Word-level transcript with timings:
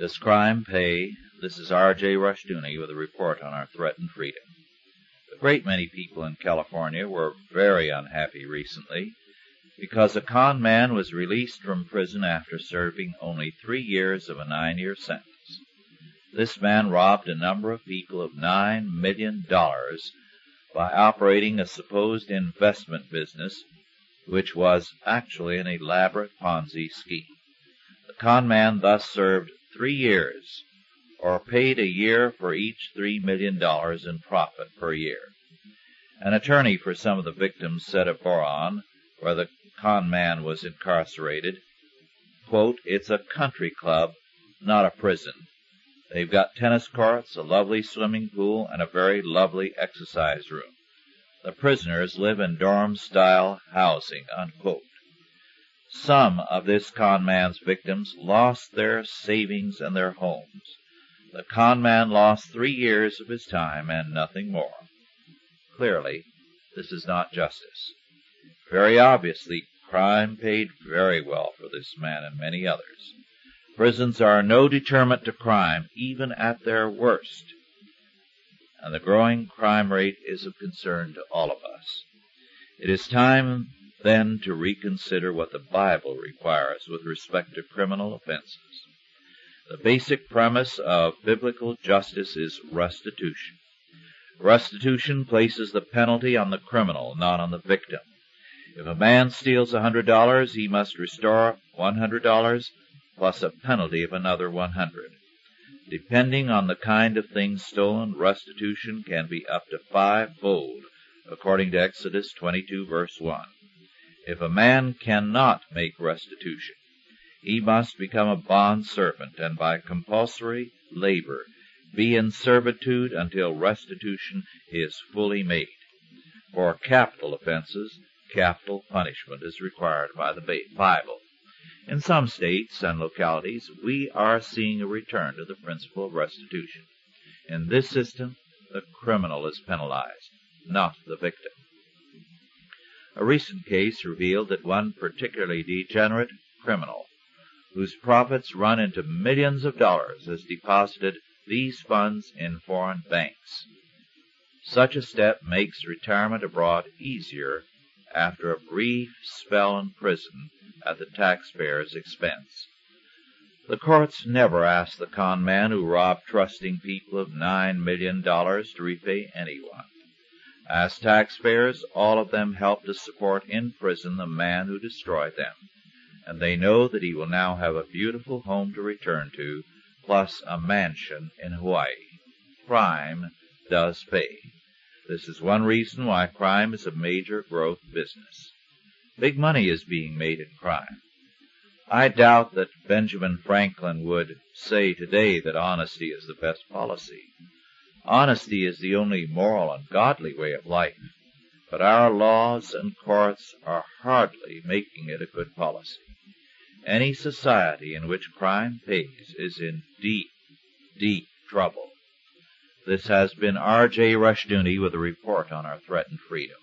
Does 0.00 0.16
crime 0.16 0.64
pay? 0.64 1.12
This 1.42 1.58
is 1.58 1.70
R.J. 1.70 2.14
Rushdoony 2.14 2.80
with 2.80 2.88
a 2.88 2.94
report 2.94 3.42
on 3.42 3.52
our 3.52 3.66
threatened 3.66 4.12
freedom. 4.12 4.42
A 5.30 5.36
great 5.36 5.66
many 5.66 5.88
people 5.88 6.24
in 6.24 6.36
California 6.36 7.06
were 7.06 7.34
very 7.52 7.90
unhappy 7.90 8.46
recently 8.46 9.12
because 9.78 10.16
a 10.16 10.22
con 10.22 10.62
man 10.62 10.94
was 10.94 11.12
released 11.12 11.60
from 11.60 11.84
prison 11.84 12.24
after 12.24 12.58
serving 12.58 13.12
only 13.20 13.50
three 13.50 13.82
years 13.82 14.30
of 14.30 14.38
a 14.38 14.46
nine-year 14.46 14.96
sentence. 14.96 15.60
This 16.32 16.62
man 16.62 16.88
robbed 16.88 17.28
a 17.28 17.34
number 17.34 17.70
of 17.70 17.84
people 17.84 18.22
of 18.22 18.34
nine 18.34 18.88
million 18.98 19.44
dollars 19.50 20.12
by 20.74 20.90
operating 20.90 21.60
a 21.60 21.66
supposed 21.66 22.30
investment 22.30 23.10
business, 23.10 23.64
which 24.26 24.56
was 24.56 24.94
actually 25.04 25.58
an 25.58 25.66
elaborate 25.66 26.30
Ponzi 26.40 26.88
scheme. 26.88 27.36
The 28.06 28.14
con 28.14 28.48
man 28.48 28.80
thus 28.80 29.06
served 29.06 29.50
three 29.72 29.94
years, 29.94 30.64
or 31.18 31.38
paid 31.38 31.78
a 31.78 31.86
year 31.86 32.30
for 32.30 32.54
each 32.54 32.90
three 32.94 33.18
million 33.18 33.58
dollars 33.58 34.06
in 34.06 34.18
profit 34.18 34.68
per 34.78 34.92
year. 34.92 35.32
An 36.20 36.34
attorney 36.34 36.76
for 36.76 36.94
some 36.94 37.18
of 37.18 37.24
the 37.24 37.32
victims 37.32 37.86
said 37.86 38.08
of 38.08 38.22
Boron, 38.22 38.82
where 39.20 39.34
the 39.34 39.48
con 39.78 40.10
man 40.10 40.44
was 40.44 40.64
incarcerated, 40.64 41.62
It's 42.52 43.10
a 43.10 43.18
country 43.18 43.70
club, 43.70 44.12
not 44.60 44.84
a 44.84 44.90
prison. 44.90 45.46
They've 46.12 46.30
got 46.30 46.56
tennis 46.56 46.88
courts, 46.88 47.36
a 47.36 47.42
lovely 47.42 47.82
swimming 47.82 48.28
pool, 48.28 48.68
and 48.72 48.82
a 48.82 48.86
very 48.86 49.22
lovely 49.22 49.72
exercise 49.78 50.50
room. 50.50 50.74
The 51.44 51.52
prisoners 51.52 52.18
live 52.18 52.40
in 52.40 52.56
dorm-style 52.56 53.60
housing, 53.72 54.26
unquote. 54.36 54.82
Some 55.92 56.38
of 56.38 56.66
this 56.66 56.88
con 56.90 57.24
man's 57.24 57.58
victims 57.58 58.14
lost 58.16 58.72
their 58.72 59.02
savings 59.04 59.80
and 59.80 59.96
their 59.96 60.12
homes. 60.12 60.76
The 61.32 61.42
con 61.42 61.82
man 61.82 62.10
lost 62.10 62.52
three 62.52 62.70
years 62.70 63.20
of 63.20 63.26
his 63.26 63.44
time 63.44 63.90
and 63.90 64.14
nothing 64.14 64.52
more. 64.52 64.86
Clearly, 65.76 66.24
this 66.76 66.92
is 66.92 67.06
not 67.06 67.32
justice. 67.32 67.92
Very 68.70 69.00
obviously, 69.00 69.64
crime 69.88 70.36
paid 70.36 70.68
very 70.86 71.20
well 71.20 71.52
for 71.58 71.68
this 71.68 71.98
man 71.98 72.22
and 72.22 72.38
many 72.38 72.68
others. 72.68 73.12
Prisons 73.76 74.20
are 74.20 74.44
no 74.44 74.68
deterrent 74.68 75.24
to 75.24 75.32
crime, 75.32 75.88
even 75.96 76.30
at 76.32 76.62
their 76.64 76.88
worst. 76.88 77.44
And 78.80 78.94
the 78.94 79.00
growing 79.00 79.48
crime 79.48 79.92
rate 79.92 80.18
is 80.24 80.46
of 80.46 80.56
concern 80.56 81.14
to 81.14 81.24
all 81.32 81.50
of 81.50 81.64
us. 81.64 82.04
It 82.78 82.88
is 82.88 83.08
time 83.08 83.72
then 84.02 84.40
to 84.44 84.54
reconsider 84.54 85.32
what 85.32 85.52
the 85.52 85.58
Bible 85.58 86.16
requires 86.16 86.86
with 86.88 87.04
respect 87.04 87.54
to 87.54 87.62
criminal 87.62 88.14
offenses. 88.14 88.84
The 89.68 89.76
basic 89.76 90.28
premise 90.28 90.78
of 90.78 91.14
biblical 91.24 91.76
justice 91.82 92.36
is 92.36 92.60
restitution. 92.72 93.56
Restitution 94.38 95.24
places 95.24 95.72
the 95.72 95.80
penalty 95.80 96.36
on 96.36 96.50
the 96.50 96.58
criminal, 96.58 97.14
not 97.14 97.40
on 97.40 97.50
the 97.50 97.58
victim. 97.58 98.00
If 98.76 98.86
a 98.86 98.94
man 98.94 99.30
steals 99.30 99.74
a 99.74 99.82
hundred 99.82 100.06
dollars, 100.06 100.54
he 100.54 100.66
must 100.66 100.98
restore 100.98 101.58
one 101.74 101.98
hundred 101.98 102.22
dollars 102.22 102.70
plus 103.16 103.42
a 103.42 103.50
penalty 103.50 104.02
of 104.02 104.12
another 104.12 104.48
one 104.48 104.72
hundred. 104.72 105.12
Depending 105.90 106.48
on 106.48 106.68
the 106.68 106.76
kind 106.76 107.16
of 107.16 107.28
thing 107.28 107.58
stolen, 107.58 108.16
restitution 108.16 109.02
can 109.02 109.26
be 109.26 109.46
up 109.46 109.68
to 109.70 109.78
fivefold, 109.78 110.84
according 111.30 111.72
to 111.72 111.78
Exodus 111.78 112.32
22 112.32 112.86
verse 112.86 113.20
1. 113.20 113.44
If 114.30 114.40
a 114.40 114.48
man 114.48 114.94
cannot 114.94 115.64
make 115.72 115.98
restitution, 115.98 116.76
he 117.42 117.58
must 117.58 117.98
become 117.98 118.28
a 118.28 118.36
bond 118.36 118.86
servant 118.86 119.40
and 119.40 119.58
by 119.58 119.80
compulsory 119.80 120.70
labor 120.92 121.46
be 121.92 122.14
in 122.14 122.30
servitude 122.30 123.12
until 123.12 123.52
restitution 123.56 124.44
is 124.68 125.02
fully 125.12 125.42
made. 125.42 125.66
For 126.54 126.74
capital 126.74 127.34
offenses, 127.34 127.98
capital 128.32 128.84
punishment 128.88 129.42
is 129.42 129.60
required 129.60 130.10
by 130.14 130.32
the 130.32 130.62
Bible. 130.76 131.18
In 131.88 131.98
some 131.98 132.28
states 132.28 132.84
and 132.84 133.00
localities, 133.00 133.68
we 133.82 134.12
are 134.12 134.40
seeing 134.40 134.80
a 134.80 134.86
return 134.86 135.34
to 135.38 135.44
the 135.44 135.56
principle 135.56 136.06
of 136.06 136.12
restitution. 136.12 136.86
In 137.48 137.66
this 137.66 137.90
system, 137.90 138.36
the 138.70 138.82
criminal 138.94 139.44
is 139.48 139.60
penalized, 139.66 140.30
not 140.66 140.94
the 141.04 141.16
victim. 141.16 141.50
A 143.16 143.24
recent 143.24 143.66
case 143.66 144.04
revealed 144.04 144.50
that 144.50 144.64
one 144.64 144.92
particularly 144.92 145.64
degenerate 145.64 146.30
criminal, 146.62 147.06
whose 147.74 147.96
profits 147.96 148.54
run 148.54 148.78
into 148.78 149.02
millions 149.02 149.64
of 149.64 149.76
dollars, 149.76 150.26
has 150.26 150.44
deposited 150.44 151.18
these 151.46 151.80
funds 151.80 152.32
in 152.36 152.60
foreign 152.60 153.02
banks. 153.10 153.66
Such 154.62 154.94
a 154.94 155.02
step 155.02 155.42
makes 155.42 155.84
retirement 155.84 156.44
abroad 156.44 156.84
easier 157.00 157.64
after 158.14 158.52
a 158.52 158.60
brief 158.60 159.10
spell 159.24 159.76
in 159.80 159.90
prison 159.98 160.50
at 160.86 160.98
the 160.98 161.06
taxpayer's 161.06 161.96
expense. 161.96 162.68
The 163.66 163.76
courts 163.76 164.24
never 164.24 164.64
ask 164.64 164.98
the 164.98 165.06
con 165.06 165.44
man 165.44 165.72
who 165.72 165.84
robbed 165.84 166.22
trusting 166.28 166.78
people 166.80 167.18
of 167.18 167.32
nine 167.32 167.82
million 167.82 168.20
dollars 168.20 168.72
to 168.74 168.84
repay 168.84 169.32
anyone. 169.34 169.86
As 170.72 171.00
taxpayers, 171.00 171.82
all 171.96 172.20
of 172.20 172.30
them 172.30 172.54
help 172.54 172.84
to 172.84 172.94
support 172.94 173.44
in 173.48 173.72
prison 173.72 174.16
the 174.16 174.26
man 174.28 174.68
who 174.68 174.78
destroyed 174.78 175.34
them, 175.36 175.54
and 176.24 176.38
they 176.38 176.54
know 176.54 176.86
that 176.86 177.02
he 177.02 177.12
will 177.12 177.26
now 177.26 177.56
have 177.56 177.74
a 177.74 177.82
beautiful 177.82 178.42
home 178.42 178.72
to 178.74 178.80
return 178.80 179.32
to, 179.34 179.64
plus 180.04 180.40
a 180.46 180.60
mansion 180.60 181.32
in 181.42 181.54
Hawaii. 181.54 182.20
Crime 182.68 183.32
does 183.68 184.04
pay. 184.04 184.38
This 185.08 185.26
is 185.26 185.40
one 185.40 185.64
reason 185.64 186.06
why 186.06 186.28
crime 186.28 186.72
is 186.72 186.86
a 186.86 186.92
major 186.92 187.42
growth 187.42 187.80
business. 187.92 188.52
Big 189.18 189.36
money 189.36 189.68
is 189.68 189.82
being 189.82 190.16
made 190.16 190.38
in 190.38 190.50
crime. 190.60 191.02
I 191.88 192.06
doubt 192.06 192.54
that 192.54 192.86
Benjamin 192.86 193.38
Franklin 193.38 194.04
would 194.04 194.36
say 194.54 194.94
today 194.94 195.40
that 195.40 195.56
honesty 195.56 196.10
is 196.10 196.28
the 196.28 196.34
best 196.34 196.62
policy. 196.70 197.24
Honesty 198.10 198.66
is 198.66 198.80
the 198.80 198.96
only 198.96 199.24
moral 199.24 199.72
and 199.72 199.88
godly 199.88 200.34
way 200.36 200.52
of 200.52 200.66
life, 200.66 200.98
but 201.70 201.80
our 201.80 202.10
laws 202.10 202.74
and 202.74 202.98
courts 202.98 203.54
are 203.64 203.84
hardly 204.00 204.60
making 204.64 205.08
it 205.08 205.22
a 205.22 205.26
good 205.26 205.54
policy. 205.54 206.00
Any 206.84 207.14
society 207.14 207.94
in 207.94 208.08
which 208.08 208.32
crime 208.36 208.80
pays 208.84 209.32
is 209.38 209.60
in 209.60 209.84
deep, 210.00 210.26
deep 210.98 211.28
trouble. 211.48 211.92
This 212.84 213.06
has 213.06 213.32
been 213.32 213.56
R.J. 213.56 214.14
Rushdoony 214.14 214.80
with 214.80 214.92
a 214.92 214.98
report 214.98 215.52
on 215.52 215.64
our 215.64 215.78
threatened 215.78 216.18
freedom. 216.18 216.58